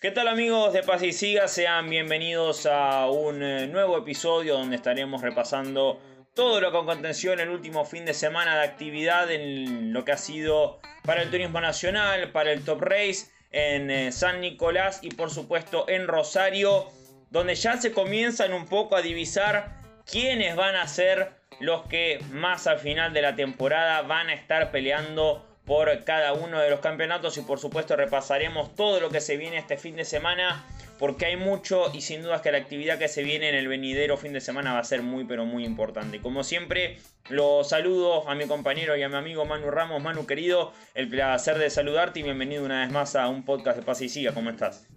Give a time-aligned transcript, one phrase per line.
[0.00, 1.48] ¿Qué tal amigos de Paz y Siga?
[1.48, 6.00] Sean bienvenidos a un eh, nuevo episodio donde estaremos repasando
[6.34, 10.12] todo lo que aconteció en el último fin de semana de actividad en lo que
[10.12, 15.08] ha sido para el turismo nacional, para el Top Race en eh, San Nicolás y
[15.08, 16.86] por supuesto en Rosario,
[17.30, 22.68] donde ya se comienzan un poco a divisar quiénes van a ser los que más
[22.68, 27.36] al final de la temporada van a estar peleando por cada uno de los campeonatos
[27.36, 30.64] y por supuesto repasaremos todo lo que se viene este fin de semana
[30.98, 34.16] porque hay mucho y sin dudas que la actividad que se viene en el venidero
[34.16, 36.20] fin de semana va a ser muy pero muy importante.
[36.20, 36.96] Como siempre,
[37.28, 40.02] los saludo a mi compañero y a mi amigo Manu Ramos.
[40.02, 43.84] Manu querido, el placer de saludarte y bienvenido una vez más a un podcast de
[43.84, 44.32] Paz y Siga.
[44.32, 44.88] ¿Cómo estás?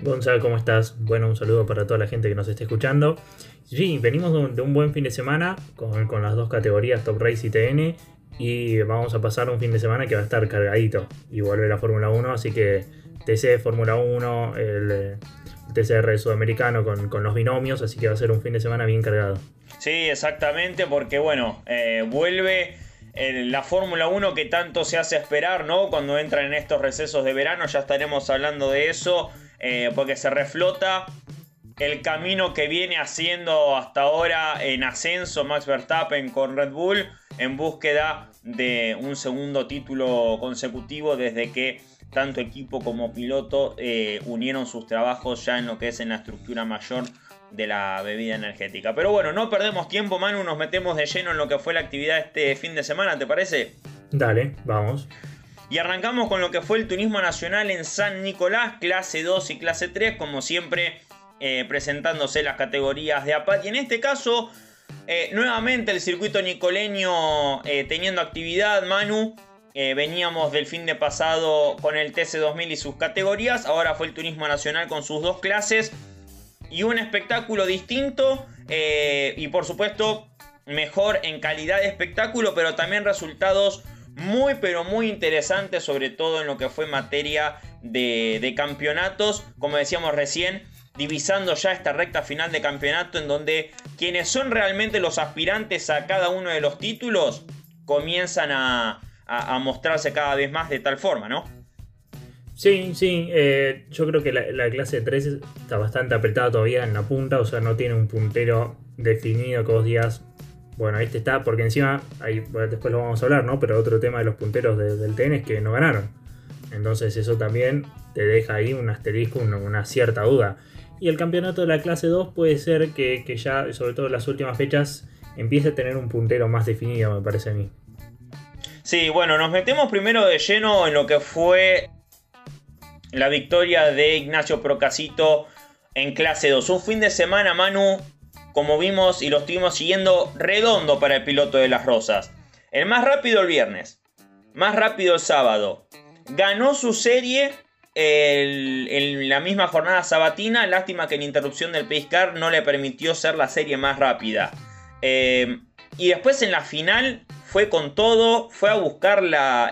[0.00, 0.96] Gonzalo, ¿cómo estás?
[0.98, 3.16] Bueno, un saludo para toda la gente que nos esté escuchando.
[3.64, 7.46] Sí, venimos de un buen fin de semana con, con las dos categorías Top Race
[7.46, 11.06] y TN y vamos a pasar un fin de semana que va a estar cargadito
[11.30, 12.84] y vuelve la Fórmula 1, así que
[13.24, 15.18] TC Fórmula 1, el,
[15.74, 18.84] TCR sudamericano con, con, los binomios, así que va a ser un fin de semana
[18.86, 19.38] bien cargado.
[19.78, 22.76] Sí, exactamente, porque bueno, eh, vuelve
[23.14, 25.88] eh, la Fórmula 1 que tanto se hace esperar, ¿no?
[25.88, 30.30] Cuando entran en estos recesos de verano, ya estaremos hablando de eso, eh, porque se
[30.30, 31.06] reflota
[31.78, 37.56] el camino que viene haciendo hasta ahora en ascenso Max Verstappen con Red Bull en
[37.56, 44.86] búsqueda de un segundo título consecutivo desde que tanto equipo como piloto eh, unieron sus
[44.86, 47.04] trabajos ya en lo que es en la estructura mayor
[47.50, 48.94] de la bebida energética.
[48.94, 51.80] Pero bueno, no perdemos tiempo, Manu, nos metemos de lleno en lo que fue la
[51.80, 53.74] actividad este fin de semana, ¿te parece?
[54.10, 55.08] Dale, vamos.
[55.70, 59.58] Y arrancamos con lo que fue el turismo nacional en San Nicolás, clase 2 y
[59.58, 61.00] clase 3, como siempre
[61.40, 63.64] eh, presentándose las categorías de APAT.
[63.64, 64.50] Y en este caso,
[65.06, 69.36] eh, nuevamente el circuito nicoleño eh, teniendo actividad, Manu.
[69.74, 73.66] veníamos del fin de pasado con el TC2000 y sus categorías.
[73.66, 75.92] Ahora fue el Turismo Nacional con sus dos clases.
[76.70, 78.44] Y un espectáculo distinto.
[78.68, 80.28] y por supuesto,
[80.66, 83.84] mejor en calidad de espectáculo, pero también resultados
[84.16, 89.44] muy pero muy interesantes, sobre todo en lo que fue materia de, de campeonatos.
[89.60, 90.66] Como decíamos recién,
[90.98, 96.06] divisando ya esta recta final de campeonato en donde quienes son realmente los aspirantes a
[96.06, 97.46] cada uno de los títulos
[97.84, 99.00] comienzan a,
[99.60, 101.44] mostrarse cada vez más de tal forma, ¿no?
[102.54, 105.26] Sí, sí, eh, yo creo que la, clase 3
[105.60, 109.72] está bastante apretada todavía en la punta, o sea, no tiene un puntero definido que
[109.72, 110.22] vos digas,
[110.76, 113.60] bueno, este está, porque encima, ahí, después lo vamos a hablar, ¿no?
[113.60, 116.08] Pero otro tema de los punteros del TN es que no ganaron.
[116.72, 120.56] Entonces eso también te deja ahí un asterisco, una cierta duda.
[121.00, 124.26] Y el campeonato de la clase 2 puede ser que, ya, sobre todo en las
[124.28, 127.70] últimas fechas, empiece a tener un puntero más definido, me parece a mí.
[128.82, 131.90] Sí, bueno, nos metemos primero de lleno en lo que fue
[133.12, 135.46] la victoria de Ignacio Procasito
[135.94, 136.70] en clase 2.
[136.70, 137.98] Un fin de semana, Manu,
[138.52, 142.32] como vimos y lo estuvimos siguiendo, redondo para el piloto de las Rosas.
[142.70, 144.02] El más rápido el viernes,
[144.54, 145.86] más rápido el sábado.
[146.30, 147.52] Ganó su serie
[147.94, 150.66] en la misma jornada sabatina.
[150.66, 154.50] Lástima que la interrupción del Pace no le permitió ser la serie más rápida.
[155.02, 155.58] Eh,
[155.96, 159.22] y después en la final fue con todo, fue a buscar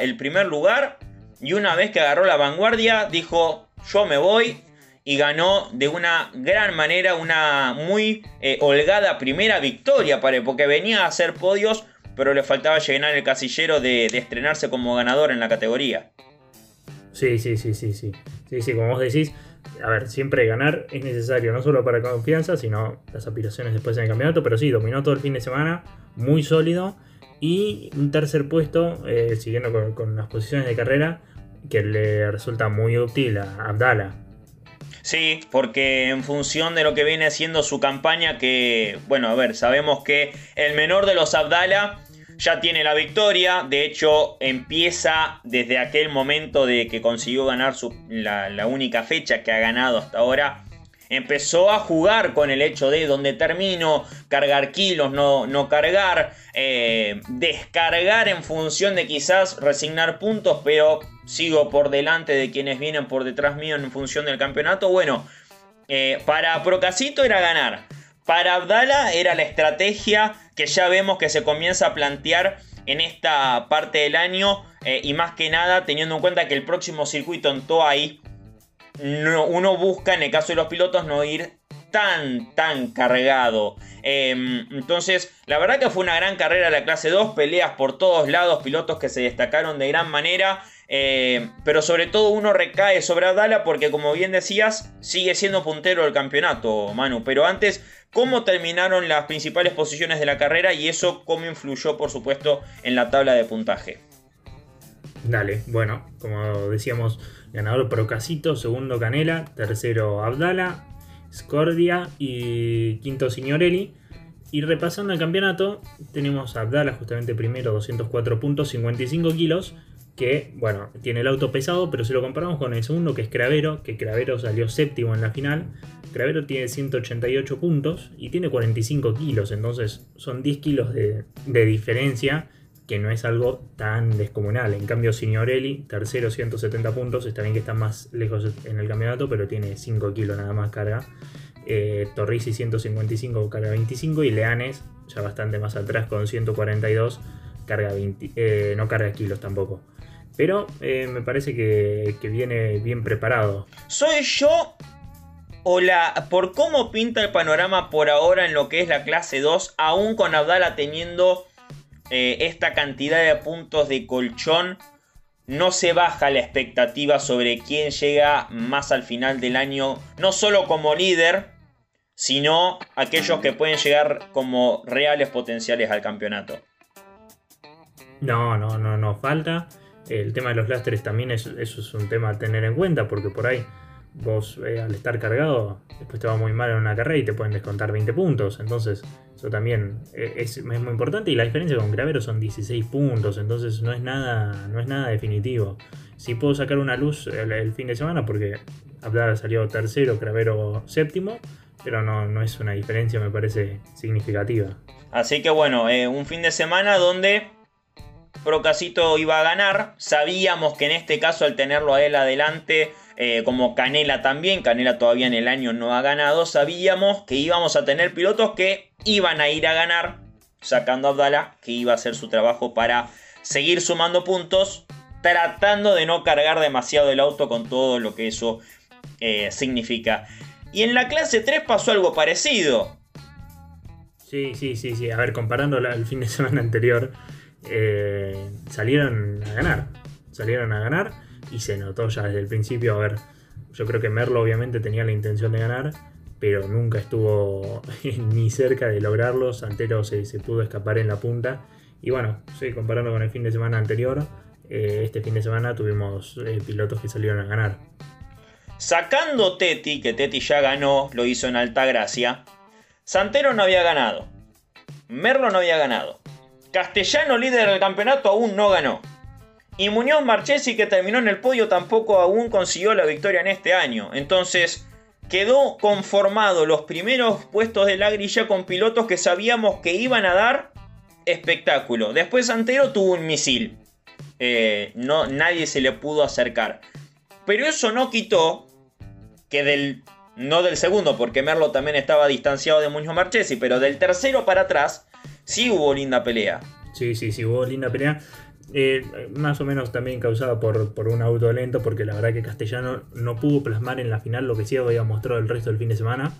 [0.00, 0.98] el primer lugar.
[1.40, 4.62] Y una vez que agarró la vanguardia, dijo: Yo me voy.
[5.08, 11.04] Y ganó de una gran manera, una muy eh, holgada primera victoria para porque venía
[11.04, 11.84] a hacer podios,
[12.16, 16.10] pero le faltaba llenar el casillero de estrenarse como ganador en la categoría.
[17.16, 18.12] Sí, sí, sí, sí, sí.
[18.50, 19.32] Sí, sí, como vos decís,
[19.82, 24.02] a ver, siempre ganar es necesario, no solo para confianza, sino las aspiraciones después en
[24.02, 25.82] el campeonato, pero sí, dominó todo el fin de semana,
[26.14, 26.94] muy sólido.
[27.40, 31.22] Y un tercer puesto, eh, siguiendo con, las posiciones de carrera,
[31.70, 34.14] que le resulta muy útil a Abdala.
[35.00, 39.56] Sí, porque en función de lo que viene siendo su campaña, que, bueno, a ver,
[39.56, 42.00] sabemos que el menor de los Abdala
[42.38, 47.74] ya tiene la victoria, de hecho empieza desde aquel momento de que consiguió ganar
[48.08, 50.64] la, única fecha que ha ganado hasta ahora,
[51.08, 57.20] empezó a jugar con el hecho de donde termino, cargar kilos, no, no cargar, eh,
[57.28, 63.24] descargar en función de quizás resignar puntos, pero sigo por delante de quienes vienen por
[63.24, 64.88] detrás mío en función del campeonato.
[64.88, 65.26] Bueno,
[65.88, 67.95] eh, para Procasito era ganar.
[68.26, 73.68] Para Abdala era la estrategia que ya vemos que se comienza a plantear en esta
[73.68, 77.50] parte del año eh, y más que nada teniendo en cuenta que el próximo circuito
[77.50, 78.20] en Toay
[78.98, 81.52] uno busca en el caso de los pilotos no ir
[81.90, 83.76] tan, tan cargado.
[84.02, 88.28] Em, entonces, la verdad que fue una gran carrera la clase 2, peleas por todos
[88.28, 90.62] lados, pilotos que se destacaron de gran manera.
[90.88, 96.04] Eh, pero sobre todo uno recae sobre Abdala porque como bien decías, sigue siendo puntero
[96.04, 97.24] del campeonato, Manu.
[97.24, 97.84] Pero antes,
[98.16, 102.94] ¿cómo terminaron las principales posiciones de la carrera y eso cómo influyó, por supuesto, en
[102.94, 103.98] la tabla de puntaje?
[105.24, 107.20] Dale, bueno, como decíamos,
[107.52, 110.86] ganador Procasito, segundo Canela, tercero Abdala,
[111.30, 113.92] Scordia y quinto Signorelli.
[114.50, 115.82] Y repasando el campeonato,
[116.14, 119.74] tenemos Abdala justamente primero, 204 puntos, 55 kilos
[120.16, 123.28] que, bueno, tiene el auto pesado, pero si lo comparamos con el segundo, que es
[123.28, 125.66] Cravero, que Cravero salió séptimo en la final,
[126.12, 131.24] Cravero tiene 188 puntos y tiene 45 kilos, entonces son 10 kilos de,
[131.66, 132.48] diferencia,
[132.86, 134.72] que no es algo tan descomunal.
[134.72, 139.28] En cambio, Signorelli, tercero 170 puntos, está bien que está más lejos en el campeonato,
[139.28, 141.04] pero tiene 5 kilos nada más carga.
[141.66, 147.20] Eh, Torrisi 155 carga 25 y Leanes ya bastante más atrás con 142
[147.66, 149.82] carga 20, eh, no carga kilos tampoco.
[150.36, 153.66] Pero eh, me parece que, viene bien preparado.
[153.86, 154.76] ¿Soy yo
[155.62, 159.40] o la, por cómo pinta el panorama por ahora en lo que es la clase
[159.40, 161.46] 2, aún con Abdala teniendo
[162.10, 164.78] eh, esta cantidad de puntos de colchón,
[165.46, 170.66] no se baja la expectativa sobre quién llega más al final del año, no solo
[170.66, 171.50] como líder,
[172.14, 176.60] sino aquellos que pueden llegar como reales potenciales al campeonato.
[178.20, 179.68] No, no, no, no falta.
[180.08, 183.08] El tema de los lastres también es, eso es un tema a tener en cuenta,
[183.08, 183.64] porque por ahí
[184.22, 187.32] vos eh, al estar cargado, después te va muy mal en una carrera y te
[187.32, 188.60] pueden descontar 20 puntos.
[188.60, 189.02] Entonces,
[189.34, 191.30] eso también eh, es, muy importante.
[191.30, 195.08] Y la diferencia con Gravero son 16 puntos, entonces no es nada, no es nada
[195.08, 195.76] definitivo.
[196.16, 198.54] Si puedo sacar una luz el, fin de semana, porque
[199.02, 201.38] Abdala salió tercero, Gravero séptimo,
[201.84, 204.78] pero no, no es una diferencia, me parece significativa.
[205.12, 207.48] Así que bueno, eh, un fin de semana donde
[208.46, 209.94] Procasito iba a ganar.
[209.98, 214.98] Sabíamos que en este caso, al tenerlo a él adelante, eh, como Canela también, Canela
[214.98, 219.40] todavía en el año no ha ganado, sabíamos que íbamos a tener pilotos que iban
[219.40, 220.18] a ir a ganar,
[220.60, 223.08] sacando a Abdala, que iba a hacer su trabajo para
[223.42, 224.86] seguir sumando puntos,
[225.22, 228.60] tratando de no cargar demasiado el auto con todo lo que eso
[229.18, 230.28] eh, significa.
[230.72, 232.96] Y en la clase 3 pasó algo parecido.
[234.18, 235.10] Sí, sí, sí, sí.
[235.10, 237.12] A ver, comparando al fin de semana anterior,
[237.70, 239.86] eh, salieron a ganar.
[240.32, 241.12] Salieron a ganar
[241.50, 242.96] y se notó ya desde el principio.
[242.96, 243.16] A ver,
[243.72, 245.92] yo creo que Merlo obviamente tenía la intención de ganar,
[246.38, 247.82] pero nunca estuvo
[248.32, 249.52] ni cerca de lograrlo.
[249.52, 251.64] Santero se, pudo escapar en la punta.
[252.02, 254.26] Y bueno, sí, comparando con el fin de semana anterior,
[254.68, 257.78] eh, este fin de semana tuvimos eh, pilotos que salieron a ganar.
[258.78, 262.44] Sacando Teti, que Teti ya ganó, lo hizo en Alta Gracia.
[263.04, 264.28] Santero no había ganado.
[265.08, 266.20] Merlo no había ganado.
[266.76, 269.00] Castellano, líder del campeonato, aún no ganó.
[269.78, 273.72] Y Muñoz Marchesi, que terminó en el podio, tampoco aún consiguió la victoria en este
[273.72, 274.10] año.
[274.12, 274.86] Entonces,
[275.30, 280.34] quedó conformado los primeros puestos de la grilla con pilotos que sabíamos que iban a
[280.34, 280.72] dar
[281.24, 282.12] espectáculo.
[282.12, 283.78] Después Santero tuvo un misil.
[284.38, 286.82] Eh, no, nadie se le pudo acercar.
[287.46, 288.66] Pero eso no quitó
[289.48, 290.02] que del.
[290.36, 294.60] No del segundo, porque Merlo también estaba distanciado de Muñoz Marchesi, pero del tercero para
[294.62, 295.06] atrás
[295.46, 296.60] sí hubo linda pelea.
[296.92, 298.20] Sí, sí, sí, hubo linda pelea.
[298.74, 302.42] Eh, más o menos también causada por, por, un auto lento, porque la verdad que
[302.42, 305.78] Castellano no pudo plasmar en la final lo que sí había mostrado el resto del
[305.78, 306.32] fin de semana.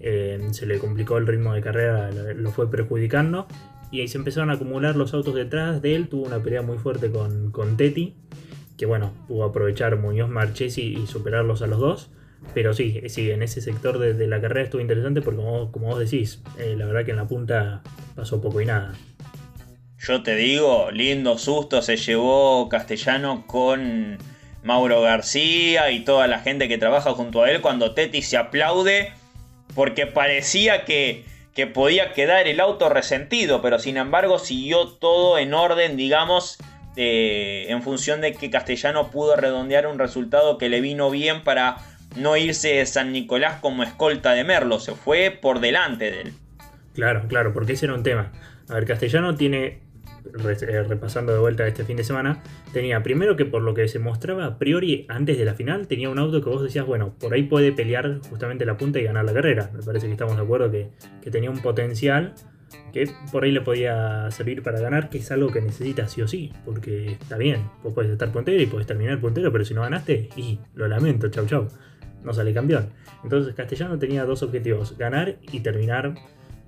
[0.00, 3.46] Eh, se le complicó el ritmo de carrera, lo fue perjudicando.
[3.90, 6.08] Y ahí se empezaron a acumular los autos detrás de él.
[6.08, 8.16] Tuvo una pelea muy fuerte con, con Teti,
[8.76, 12.10] que bueno, pudo aprovechar Muñoz Marchesi y superarlos a los dos.
[12.54, 16.42] Pero sí, sí, en ese sector de, la carrera estuvo interesante porque como, vos decís,
[16.58, 17.82] eh, la verdad que en la punta
[18.14, 18.94] pasó poco y nada.
[19.98, 24.18] Yo te digo, lindo susto se llevó Castellano con
[24.62, 29.12] Mauro García y toda la gente que trabaja junto a él cuando Teti se aplaude
[29.74, 31.24] porque parecía que,
[31.54, 36.58] que podía quedar el auto resentido, pero sin embargo siguió todo en orden, digamos,
[36.96, 41.76] eh, en función de que Castellano pudo redondear un resultado que le vino bien para
[42.16, 46.32] no irse San Nicolás como escolta de Merlo, se fue por delante de él.
[46.94, 48.32] Claro, claro, porque ese era un tema.
[48.68, 49.80] A ver, Castellano tiene,
[50.44, 52.42] eh, repasando de vuelta este fin de semana,
[52.72, 56.08] tenía primero que por lo que se mostraba a priori antes de la final, tenía
[56.08, 59.24] un auto que vos decías, bueno, por ahí puede pelear justamente la punta y ganar
[59.24, 59.70] la carrera.
[59.74, 60.88] Me parece que estamos de acuerdo que,
[61.22, 62.34] que tenía un potencial
[62.92, 66.28] que por ahí le podía servir para ganar, que es algo que necesitas sí o
[66.28, 69.82] sí, porque está bien, vos puedes estar puntero y puedes terminar puntero, pero si no
[69.82, 71.68] ganaste, y lo lamento, chau chau
[72.26, 72.90] no sale campeón.
[73.22, 76.14] Entonces Castellano tenía dos objetivos, ganar y terminar,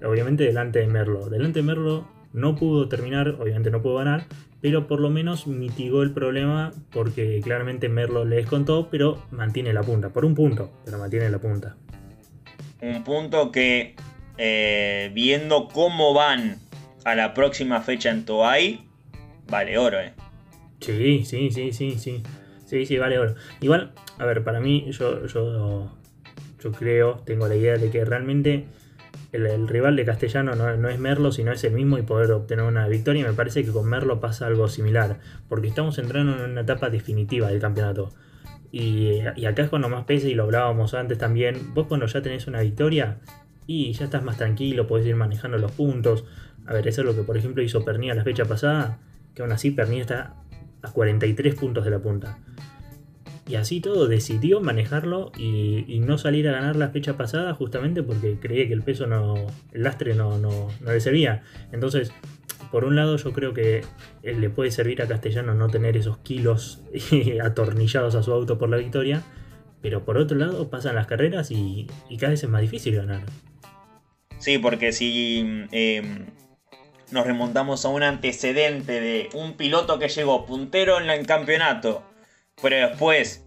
[0.03, 1.29] obviamente, delante de Merlo.
[1.29, 4.27] Delante de Merlo no pudo terminar, obviamente no pudo ganar,
[4.63, 9.83] pero por lo menos mitigó el problema porque claramente Merlo le descontó, pero mantiene la
[9.83, 11.77] punta, por un punto, pero mantiene la punta.
[12.81, 13.97] Un punto que,
[14.39, 16.59] eh, viendo cómo van
[17.05, 18.87] a la próxima fecha en Toay,
[19.49, 20.13] vale oro, ¿eh?
[20.81, 22.23] Sí, sí, sí, sí, sí.
[22.67, 23.35] Sí, sí, vale oro.
[23.63, 25.91] Igual, a ver, para mí, yo, yo,
[26.61, 28.67] yo creo, tengo la idea de que realmente
[29.33, 32.89] el, rival de Castellano no, es Merlo, sino es el mismo y poder obtener una
[32.89, 33.23] victoria.
[33.23, 36.91] Y me parece que con Merlo pasa algo similar, porque estamos entrando en una etapa
[36.91, 38.13] definitiva del campeonato.
[38.71, 41.75] Y, acá es cuando más pesa, y lo hablábamos antes también.
[41.75, 43.19] Vos, cuando ya tenés una victoria
[43.67, 46.25] y ya estás más tranquilo, podés ir manejando los puntos.
[46.67, 48.99] A ver, eso es lo que, por ejemplo, hizo Pernilla la fecha pasada,
[49.35, 50.35] que aún así Pernilla está
[50.83, 52.39] a 43 puntos de la punta.
[53.49, 58.37] Y así todo decidió manejarlo y, no salir a ganar la fecha pasada justamente porque
[58.39, 59.35] creía que el peso no,
[59.73, 61.43] el lastre no, no, le servía.
[61.73, 62.13] Entonces,
[62.71, 63.83] por un lado yo creo que
[64.23, 66.83] le puede servir a Castellano no tener esos kilos
[67.43, 69.23] atornillados a su auto por la victoria.
[69.81, 71.87] Pero por otro lado pasan las carreras y,
[72.19, 73.23] cada vez es más difícil ganar.
[74.39, 76.27] Sí, porque si em,
[77.13, 82.08] nos remontamos a un antecedente de un piloto que llegó puntero en el campeonato
[82.63, 83.45] pero después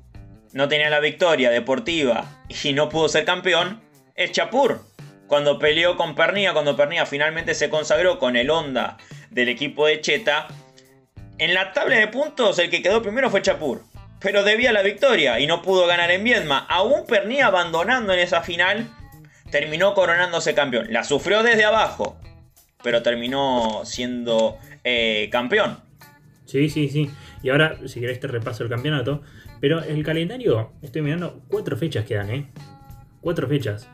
[0.53, 3.81] no tenía la victoria deportiva y no pudo ser campeón,
[4.15, 4.81] es Chapur.
[5.27, 8.97] Cuando peleó con Pernilla, cuando Pernilla finalmente se consagró con el Honda
[9.29, 10.47] del equipo de Cheta,
[11.37, 13.83] en la tabla de puntos el que quedó primero fue Chapur.
[14.19, 16.67] Pero debía la victoria y no pudo ganar en Viedma.
[16.69, 18.87] Aún Pernilla abandonando en esa final,
[19.49, 20.87] terminó coronándose campeón.
[20.91, 22.19] La sufrió desde abajo,
[22.83, 25.81] pero terminó siendo eh, campeón.
[26.51, 27.10] Sí, sí, sí.
[27.41, 29.22] Y ahora, si querés, te repaso el campeonato.
[29.62, 32.48] Pero el calendario, estoy mirando, cuatro fechas quedan, ¿eh?
[33.22, 33.88] Cuatro fechas.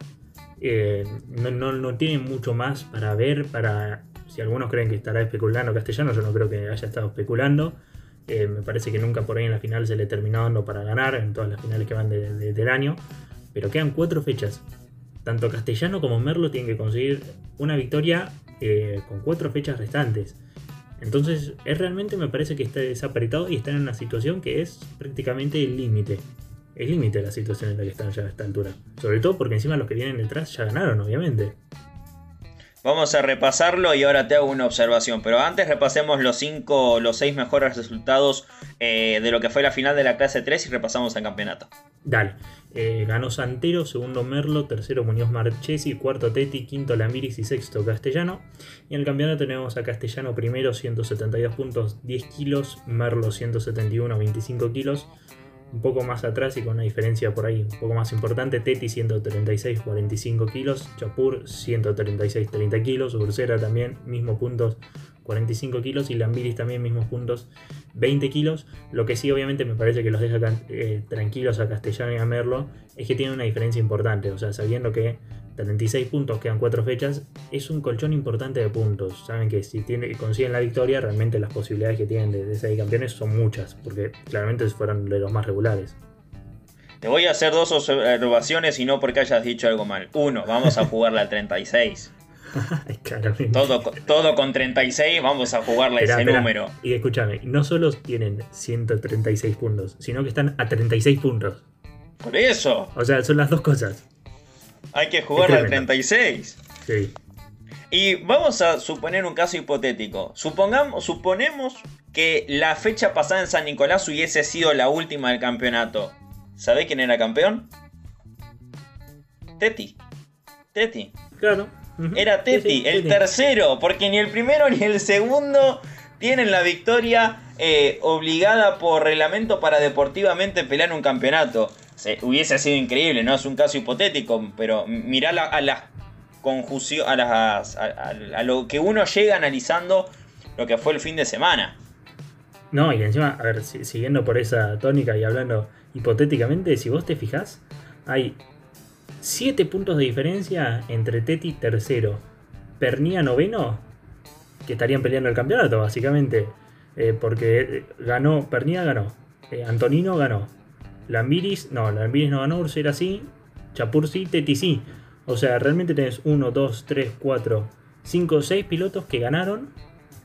[0.59, 4.03] Eh, no, no, tienen mucho más para ver, para...
[4.27, 7.73] Si algunos creen que estará especulando castellano, yo no creo que haya estado especulando.
[8.27, 10.83] Eh, me parece que nunca por ahí en la final se le terminó dando para
[10.83, 12.95] ganar, en todas las finales que van del año.
[13.53, 14.63] Pero quedan cuatro fechas.
[15.23, 17.21] Tanto Castellano como Merlo tienen que conseguir
[17.59, 20.35] una victoria eh, con cuatro fechas restantes.
[21.01, 24.79] Entonces, es realmente me parece que está desapretado y está en una situación que es
[24.97, 26.19] prácticamente el límite.
[26.75, 28.71] El límite de la situación en la que están ya a esta altura.
[29.01, 31.53] Sobre todo porque encima los que vienen detrás ya ganaron, obviamente.
[32.83, 35.21] Vamos a repasarlo y ahora te hago una observación.
[35.21, 38.47] Pero antes repasemos los cinco, los seis mejores resultados
[38.79, 41.67] eh, de lo que fue la final de la clase 3 y repasamos el campeonato.
[42.07, 42.35] Dale.
[42.73, 48.39] Eh, ganó Santero, segundo Merlo, tercero Muñoz Marchesi, cuarto Teti, quinto Lamiris y sexto Castellano.
[48.89, 54.71] Y en el campeonato tenemos a Castellano primero, 172 puntos, 10 kilos, Merlo 171, 25
[54.71, 55.07] kilos.
[55.73, 58.87] Un poco más atrás y con una diferencia por ahí un poco más importante, Teti
[58.87, 64.77] 136, 45 kilos, Chapur 136, 30 kilos, Ursera también, mismo puntos,
[65.27, 67.49] 45 kilos y Lambiris también mismos puntos
[67.93, 68.65] 20 kilos.
[68.91, 72.25] Lo que sí obviamente me parece que los deja eh, tranquilos a Castellano y a
[72.25, 74.31] Merlo es que tiene una diferencia importante.
[74.31, 75.19] O sea, sabiendo que
[75.57, 79.25] 36 puntos quedan 4 fechas, es un colchón importante de puntos.
[79.27, 83.11] Saben que si tiene, consiguen la victoria, realmente las posibilidades que tienen de, ser campeones
[83.11, 85.97] son muchas, porque claramente fueron de los más regulares.
[87.01, 90.09] Te voy a hacer dos observaciones y no porque hayas dicho algo mal.
[90.13, 92.13] Uno, vamos a jugarla al 36.
[93.53, 96.69] todo, todo con 36, vamos a jugarle ese número.
[96.83, 101.63] Y escúchame, no solo tienen 136 puntos, sino que están a 36 puntos.
[102.17, 102.89] Por eso.
[102.95, 104.03] O sea, son las dos cosas.
[104.93, 106.57] Hay que jugarle al 36.
[106.85, 107.13] Sí.
[107.89, 110.31] Y vamos a suponer un caso hipotético.
[110.35, 111.75] Supongamos, suponemos
[112.11, 116.11] que la fecha pasada en San Nicolás hubiese sido la última del campeonato.
[116.55, 117.69] ¿Sabés quién era campeón?
[119.59, 119.95] Teti.
[120.73, 121.11] Teti.
[121.39, 121.67] Claro.
[122.15, 125.81] Era Teti, el tercero, porque ni el primero ni el segundo
[126.19, 131.71] tienen la victoria eh, obligada por reglamento para deportivamente pelear un campeonato.
[132.21, 133.35] hubiese sido increíble, ¿no?
[133.35, 135.83] Es un caso hipotético, pero mirá a las
[136.41, 140.09] conjunción, a, las, a, lo que uno llega analizando
[140.57, 141.75] lo que fue el fin de semana.
[142.71, 147.15] No, y encima, a ver, siguiendo por esa tónica y hablando hipotéticamente, si vos te
[147.15, 147.61] fijás,
[148.05, 148.35] hay
[149.19, 152.19] 7 puntos de diferencia entre Teti tercero,
[152.79, 153.79] Pernía noveno,
[154.65, 156.47] que estarían peleando el campeonato, básicamente.
[156.95, 159.13] Eh, porque ganó, Pernía ganó,
[159.51, 160.47] eh, Antonino ganó,
[161.07, 163.21] Lambiris, no, Lambiris no ganó, Ursera sí,
[163.73, 164.81] Chapur sí, Teti sí.
[165.27, 167.69] O sea, realmente tenés 1, 2, 3, 4,
[168.03, 169.69] 5, 6 pilotos que ganaron,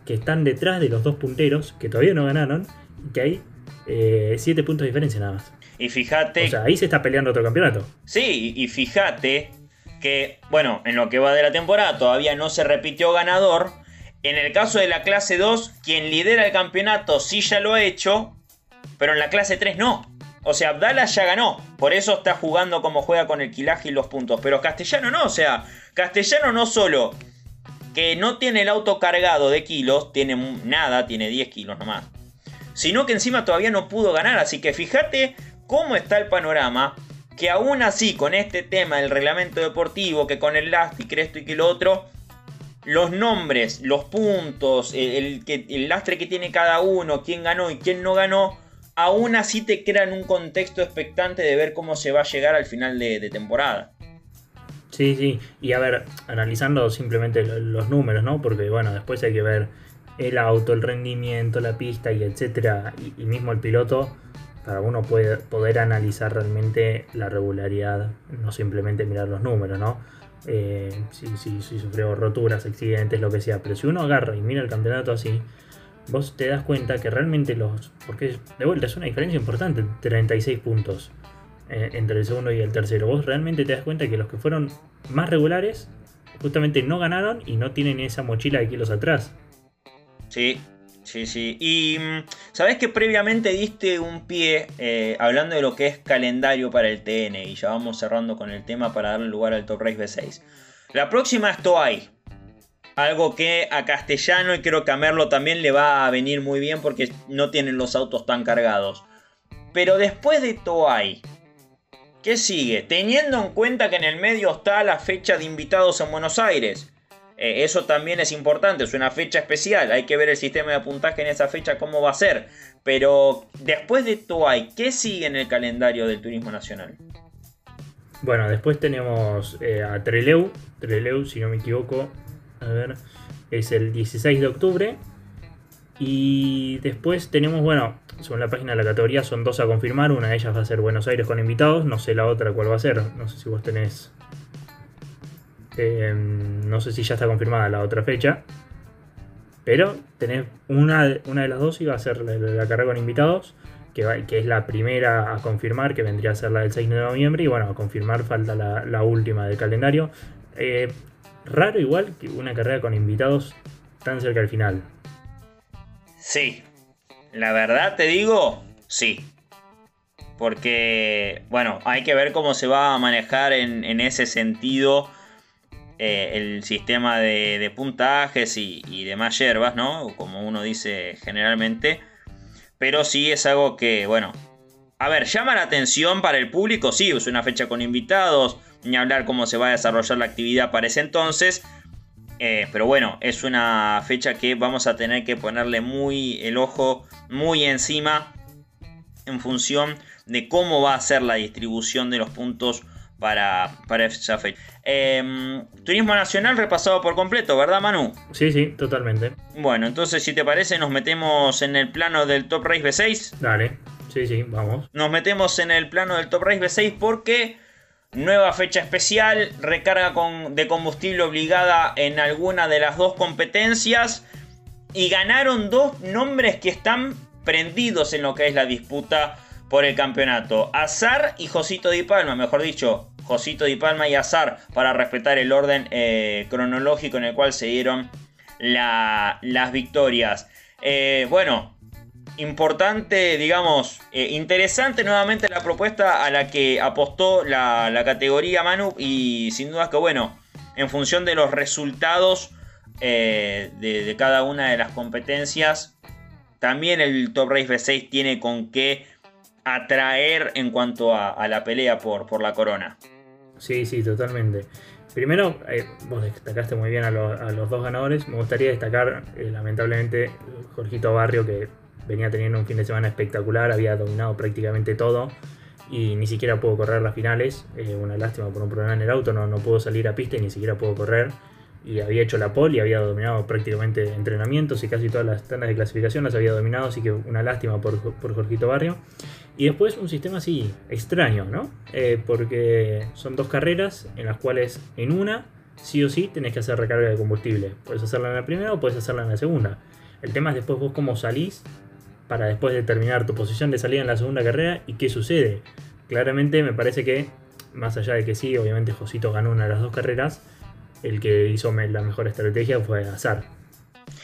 [0.06, 2.66] que están detrás de los dos punteros, que todavía no ganaron,
[3.06, 3.42] y que hay
[3.84, 5.52] 7 eh, puntos de diferencia nada más.
[5.78, 6.44] Y fíjate.
[6.44, 7.86] O sea, ahí se está peleando otro campeonato.
[8.04, 9.50] Sí, y fíjate
[10.00, 13.72] que, bueno, en lo que va de la temporada todavía no se repitió ganador.
[14.22, 17.82] En el caso de la clase 2, quien lidera el campeonato sí ya lo ha
[17.82, 18.36] hecho,
[18.98, 20.12] pero en la clase 3 no.
[20.44, 23.92] O sea, Abdala ya ganó, por eso está jugando como juega con el quilaje y
[23.92, 24.40] los puntos.
[24.42, 25.64] Pero Castellano no, o sea,
[25.94, 27.14] Castellano no solo
[27.94, 32.04] que no tiene el auto cargado de kilos, tiene nada, tiene 10 kilos nomás.
[32.74, 35.36] Sino que encima todavía no pudo ganar, así que fíjate
[35.72, 36.94] cómo está el panorama.
[37.34, 41.46] Que aún así, con este tema del reglamento deportivo, que con el lastre, esto y
[41.46, 42.04] que lo otro,
[42.84, 48.02] los nombres, los puntos, el, el lastre que tiene cada uno, quién ganó y quién
[48.02, 48.58] no ganó,
[48.96, 52.66] aún así te crean un contexto expectante de ver cómo se va a llegar al
[52.66, 53.92] final de, temporada.
[54.90, 58.42] Sí, sí, y a ver, analizando simplemente los números, ¿no?
[58.42, 59.68] Porque bueno, después hay que ver
[60.18, 64.14] el auto, el rendimiento, la pista y etcétera, y, mismo el piloto,
[64.64, 68.10] para uno puede, poder analizar realmente la regularidad,
[68.42, 69.98] no simplemente mirar los números, ¿no?
[70.46, 74.40] Eh, si, si, si sufrió roturas, accidentes, lo que sea, pero si uno agarra y
[74.40, 75.40] mira el campeonato así,
[76.08, 77.92] vos te das cuenta que realmente los.
[78.06, 81.12] Porque de vuelta es una diferencia importante, 36 puntos
[81.68, 83.06] eh, entre el segundo y el tercero.
[83.06, 84.70] Vos realmente te das cuenta que los que fueron
[85.10, 85.88] más regulares
[86.40, 89.32] justamente no ganaron y no tienen esa mochila de kilos atrás.
[90.28, 90.60] Sí,
[91.12, 91.56] sí, sí.
[91.60, 96.70] Y mm, sabes que previamente diste un pie eh, hablando de lo que es calendario
[96.70, 99.82] para el TN y ya vamos cerrando con el tema para darle lugar al Top
[99.82, 100.40] Race B6.
[100.92, 102.08] La próxima es Toay.
[102.96, 106.60] Algo que a Castellano y creo que a Merlo también le va a venir muy
[106.60, 109.04] bien porque no tienen los autos tan cargados.
[109.72, 111.22] Pero después de Toay,
[112.22, 112.82] ¿qué sigue?
[112.82, 116.91] Teniendo en cuenta que en el medio está la fecha de invitados en Buenos Aires.
[117.42, 119.90] Eh, eso también es importante, es una fecha especial.
[119.90, 122.46] Hay que ver el sistema de puntaje en esa fecha, cómo va a ser.
[122.84, 126.94] Pero después de Toay, ¿qué sigue en el calendario del Turismo Nacional?
[128.22, 130.52] Bueno, después tenemos eh, a Treleu.
[130.78, 132.08] Treleu, si no me equivoco,
[132.60, 132.94] a ver,
[133.50, 134.96] es el 16 de octubre.
[135.98, 140.12] Y después tenemos, bueno, según la página de la categoría, son dos a confirmar.
[140.12, 141.84] Una de ellas va a ser Buenos Aires con invitados.
[141.86, 143.02] No sé la otra cuál va a ser.
[143.16, 144.12] No sé si vos tenés.
[145.76, 148.42] Em, no sé si ya está confirmada la otra fecha.
[149.64, 153.54] Pero tenés una, una de las dos y va a ser la, carrera con invitados.
[153.94, 156.96] Que, que, es la primera a confirmar, que vendría a ser la del 6 de
[156.96, 157.44] noviembre.
[157.44, 160.10] Y bueno, a confirmar falta la, la última del calendario.
[160.56, 160.88] Eh,
[161.44, 163.54] Raro igual que una carrera con invitados
[164.04, 164.82] tan cerca al final.
[166.18, 166.62] Sí,
[167.32, 169.24] la verdad te digo, sí.
[170.38, 175.08] Porque, bueno, hay que ver cómo se va a manejar en, ese sentido
[176.04, 180.08] eh, el sistema de, puntajes y, demás hierbas, ¿no?
[180.16, 182.00] Como uno dice generalmente.
[182.76, 184.32] Pero sí es algo que, bueno,
[184.98, 188.96] a ver, llama la atención para el público, sí, es una fecha con invitados, ni
[188.96, 191.62] hablar cómo se va a desarrollar la actividad para ese entonces.
[192.40, 197.06] Eh, pero bueno, es una fecha que vamos a tener que ponerle muy el ojo
[197.30, 198.32] muy encima
[199.26, 199.94] en función
[200.26, 202.82] de cómo va a ser la distribución de los puntos
[203.22, 204.60] para, para esa fecha.
[204.82, 208.12] Em, turismo Nacional repasado por completo, ¿verdad Manu?
[208.32, 209.32] Sí, sí, totalmente.
[209.56, 213.38] Bueno, entonces si te parece nos metemos en el plano del Top Race B6.
[213.38, 213.78] Dale,
[214.12, 214.90] sí, sí, vamos.
[214.92, 217.56] Nos metemos en el plano del Top Race B6 porque
[218.14, 220.12] Nueva fecha especial, recarga
[220.50, 224.26] de combustible obligada en alguna de las dos competencias.
[224.92, 229.38] Y ganaron dos nombres que están prendidos en lo que es la disputa
[229.70, 230.70] por el campeonato.
[230.74, 235.52] Azar y Josito Di Palma, mejor dicho, Josito Di Palma y Azar, para respetar el
[235.52, 238.10] orden eh, cronológico en el cual se dieron
[238.58, 240.48] las victorias.
[240.80, 241.76] Eh, bueno,
[242.36, 249.50] importante, digamos, eh, interesante nuevamente la propuesta a la que apostó la, categoría Manu y
[249.52, 250.38] sin duda que bueno,
[250.76, 252.50] en función de los resultados
[253.00, 255.98] de, cada una de las competencias,
[256.60, 259.06] también el Top Race V6 tiene con qué
[259.64, 262.98] atraer en cuanto a, la pelea por, por, la corona.
[263.62, 264.64] Sí, sí, totalmente.
[265.14, 268.26] Primero, eh, vos destacaste muy bien a, los dos ganadores.
[268.26, 270.32] Me gustaría destacar, lamentablemente,
[270.74, 271.68] Jorgito Barrio, que
[272.08, 275.30] venía teniendo un fin de semana espectacular, había dominado prácticamente todo
[275.92, 277.64] y ni siquiera pudo correr las finales.
[277.76, 280.38] Eh, una lástima por un problema en el auto, no, no pudo salir a pista
[280.38, 281.30] y ni siquiera pudo correr.
[281.84, 285.68] Y había hecho la pole y había dominado prácticamente entrenamientos y casi todas las tandas
[285.68, 288.96] de clasificación las había dominado, así que una lástima por, por Jorgito Barrio.
[289.56, 291.70] Y después un sistema así extraño, ¿no?
[291.92, 296.60] Eh, porque son dos carreras en las cuales en una, sí o sí, tenés que
[296.60, 297.72] hacer recarga de combustible.
[297.84, 299.78] Puedes hacerla en la primera o puedes hacerla en la segunda.
[300.22, 301.62] El tema es después vos cómo salís
[302.28, 305.60] para después determinar tu posición de salida en la segunda carrera y qué sucede.
[306.08, 307.28] Claramente me parece que,
[307.74, 310.42] más allá de que sí, obviamente Josito ganó una de las dos carreras,
[311.02, 313.44] el que hizo la mejor estrategia fue Azar.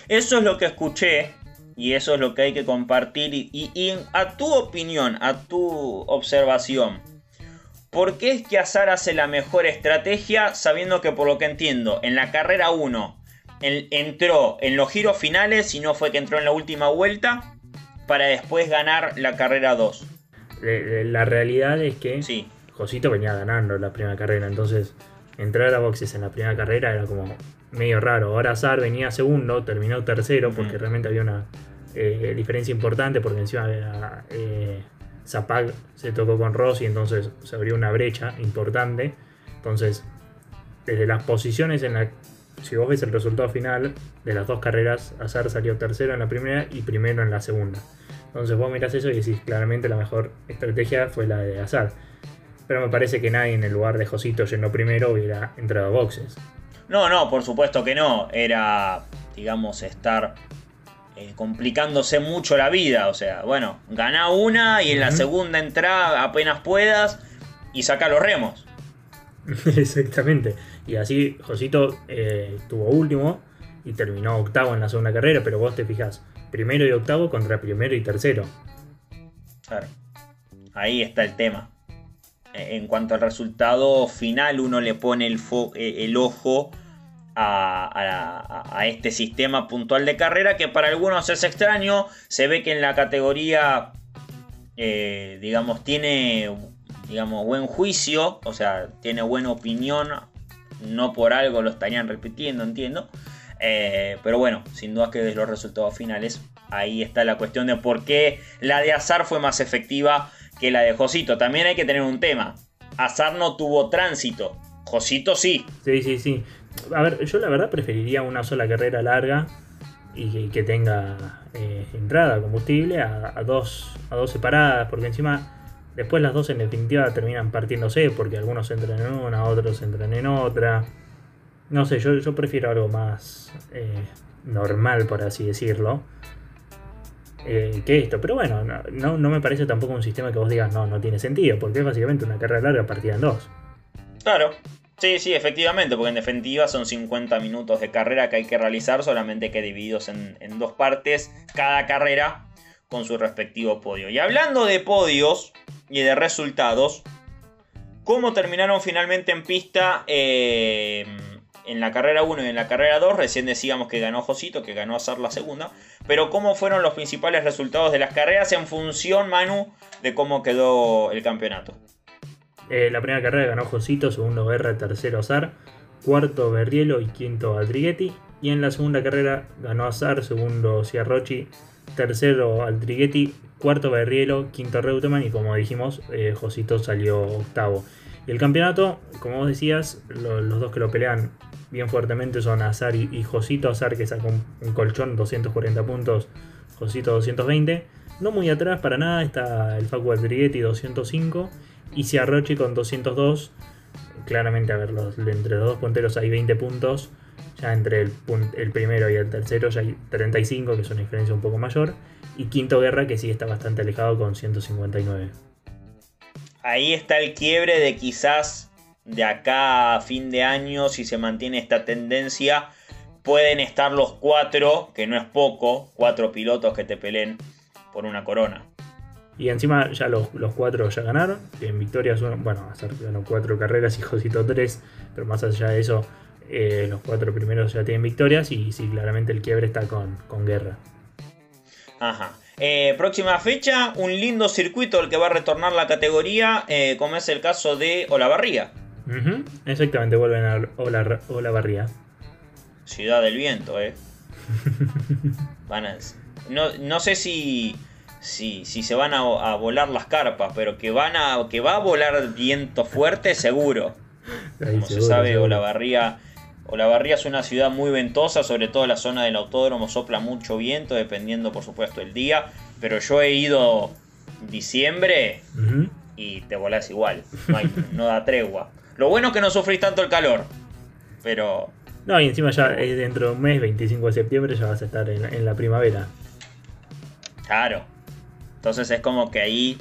[0.08, 1.34] Eso es lo que escuché
[1.78, 3.30] y eso es lo que hay que compartir.
[3.32, 7.00] Y, a tu opinión, a tu observación,
[7.88, 12.00] ¿por qué es que Azar hace la mejor estrategia sabiendo que por lo que entiendo,
[12.02, 13.16] en la carrera 1
[13.60, 17.54] entró en los giros finales y no fue que entró en la última vuelta
[18.08, 20.04] para después ganar la carrera 2?
[20.60, 22.48] La realidad es que sí.
[22.72, 24.94] Josito venía ganando la primera carrera, entonces
[25.36, 27.36] entrar a boxes en la primera carrera era como
[27.70, 28.34] medio raro.
[28.34, 31.46] Ahora Azar venía segundo, terminó tercero porque realmente había una
[32.00, 34.82] eh, diferencia importante porque encima era, eh,
[35.26, 39.14] Zapag se tocó con Rossi, entonces se abrió una brecha importante.
[39.56, 40.04] Entonces,
[40.86, 42.10] desde las posiciones en la
[42.62, 46.28] si vos ves el resultado final de las dos carreras, Azar salió tercero en la
[46.28, 47.80] primera y primero en la segunda.
[48.26, 51.92] Entonces vos mirás eso y decís, claramente la mejor estrategia fue la de Azar.
[52.66, 55.90] Pero me parece que nadie en el lugar de Josito yendo primero hubiera entrado a
[55.90, 56.36] boxes.
[56.88, 58.28] No, no, por supuesto que no.
[58.32, 60.34] Era, digamos, estar
[61.18, 63.08] eh, complicándose mucho la vida.
[63.08, 67.18] O sea, bueno, gana una y en la segunda entra apenas puedas
[67.72, 68.66] y saca los remos.
[69.76, 70.54] Exactamente.
[70.86, 73.40] Y así Josito eh, tuvo último
[73.84, 77.60] y terminó octavo en la segunda carrera, pero vos te fijas, primero y octavo contra
[77.60, 78.44] primero y tercero.
[79.66, 79.86] Claro.
[80.74, 81.70] Ahí está el tema.
[82.54, 85.40] Eh, en cuanto al resultado final, uno le pone el,
[85.74, 86.70] eh, el ojo
[87.40, 92.06] a, este sistema puntual de carrera que para algunos es extraño.
[92.28, 93.92] Se ve que en la categoría,
[94.76, 96.50] eh, digamos, tiene
[97.08, 100.08] digamos, buen juicio, o sea, tiene buena opinión.
[100.80, 103.08] No por algo lo estarían repitiendo, entiendo.
[103.58, 108.04] pero bueno, sin duda que de los resultados finales, ahí está la cuestión de por
[108.04, 111.38] qué la de Azar fue más efectiva que la de Josito.
[111.38, 112.54] También hay que tener un tema.
[112.96, 114.56] Azar no tuvo tránsito.
[114.84, 115.64] Josito sí.
[115.84, 116.44] Sí, sí, sí.
[116.94, 119.46] A ver, yo la verdad preferiría una sola carrera larga
[120.14, 121.16] y que, tenga
[121.54, 127.12] eh, entrada, combustible, a, dos, a dos separadas, porque encima después las dos en definitiva
[127.14, 130.84] terminan partiéndose, porque algunos entran en una, otros entran en otra.
[131.70, 134.04] No sé, yo, prefiero algo más eh,
[134.44, 136.02] normal, por así decirlo.
[137.46, 138.20] Eh, que esto.
[138.20, 141.18] Pero bueno, no, no, me parece tampoco un sistema que vos digas no, no tiene
[141.18, 143.48] sentido, porque es básicamente una carrera larga partida en dos.
[144.24, 144.50] Claro,
[144.98, 149.02] sí, sí, efectivamente, porque en definitiva son 50 minutos de carrera que hay que realizar,
[149.02, 152.46] solamente que divididos en, en dos partes, cada carrera
[152.88, 154.08] con su respectivo podio.
[154.08, 155.52] Y hablando de podios
[155.88, 157.02] y de resultados,
[158.04, 160.04] ¿cómo terminaron finalmente en pista?
[160.06, 161.06] Eh,
[161.68, 164.72] en la carrera 1 y en la carrera 2, recién decíamos que ganó Josito, que
[164.72, 165.70] ganó a ser la segunda,
[166.06, 169.70] pero cómo fueron los principales resultados de las carreras en función, Manu,
[170.02, 171.74] de cómo quedó el campeonato.
[172.70, 175.52] Eh, la primera carrera ganó Josito, segundo Guerra, tercero Azar,
[176.04, 178.12] cuarto Berrielo y quinto Aldriguetti.
[178.40, 181.48] Y en la segunda carrera ganó Azar, segundo Ciarrochi,
[181.96, 187.84] tercero Aldriguetti, cuarto Berrielo, quinto Reutemann y como dijimos, eh, Josito salió octavo.
[188.26, 191.30] Y el campeonato, como vos decías, los dos que lo pelean
[191.70, 193.70] bien fuertemente son Azar y, Josito.
[193.70, 196.28] Azar que sacó un, colchón, 240 puntos,
[196.78, 197.86] Josito 220.
[198.20, 201.50] No muy atrás para nada está el Facu Adrietti 205
[201.94, 203.52] y Ciarrochi con 202.
[204.26, 207.10] Claramente, a ver, entre los dos punteros hay 20 puntos.
[207.60, 208.12] Ya entre el,
[208.56, 211.94] el, primero y el tercero ya hay 35, que es una diferencia un poco mayor.
[212.36, 215.30] Y Quinto Guerra, que sí está bastante alejado con 159.
[216.62, 218.70] Ahí está el quiebre de quizás
[219.04, 222.68] de acá a fin de año, si se mantiene esta tendencia,
[223.22, 227.38] pueden estar los cuatro, que no es poco, cuatro pilotos que te peleen
[227.92, 228.66] por una corona.
[229.38, 231.38] Y encima ya los, cuatro ya ganaron.
[231.60, 234.82] En victorias, bueno, ganó cuatro carreras y Josito tres.
[235.14, 236.04] Pero más allá de eso,
[236.48, 238.50] eh, los cuatro primeros ya tienen victorias.
[238.50, 240.76] Y sí, claramente el quiebre está con, con guerra.
[242.00, 242.32] Ajá.
[242.60, 247.16] Eh, próxima fecha, un lindo circuito el que va a retornar la categoría, eh, como
[247.16, 248.72] es el caso de Olavarría.
[249.64, 250.68] Exactamente, vuelven a
[251.28, 251.86] Olavarría.
[252.84, 253.94] Ciudad del viento, eh.
[256.80, 257.76] no, sé si,
[258.20, 261.78] si, si se van a, volar las carpas, pero que van a que va a
[261.78, 263.94] volar viento fuerte, seguro.
[264.58, 266.18] Como se sabe, Olavarría,
[266.66, 270.94] Olavarría es una ciudad muy ventosa, sobre todo la zona del autódromo sopla mucho viento,
[270.94, 272.46] dependiendo por supuesto el día.
[272.80, 273.90] Pero yo he ido
[274.50, 275.40] diciembre
[276.16, 277.22] y te volás igual,
[277.92, 278.70] no da tregua.
[278.98, 280.44] Lo bueno es que no sufrís tanto el calor.
[281.22, 281.70] Pero.
[282.04, 285.08] No, y encima ya dentro de un mes, 25 de septiembre, ya vas a estar
[285.08, 286.06] en, la primavera.
[287.46, 287.84] Claro,
[288.58, 289.78] Entonces es como que ahí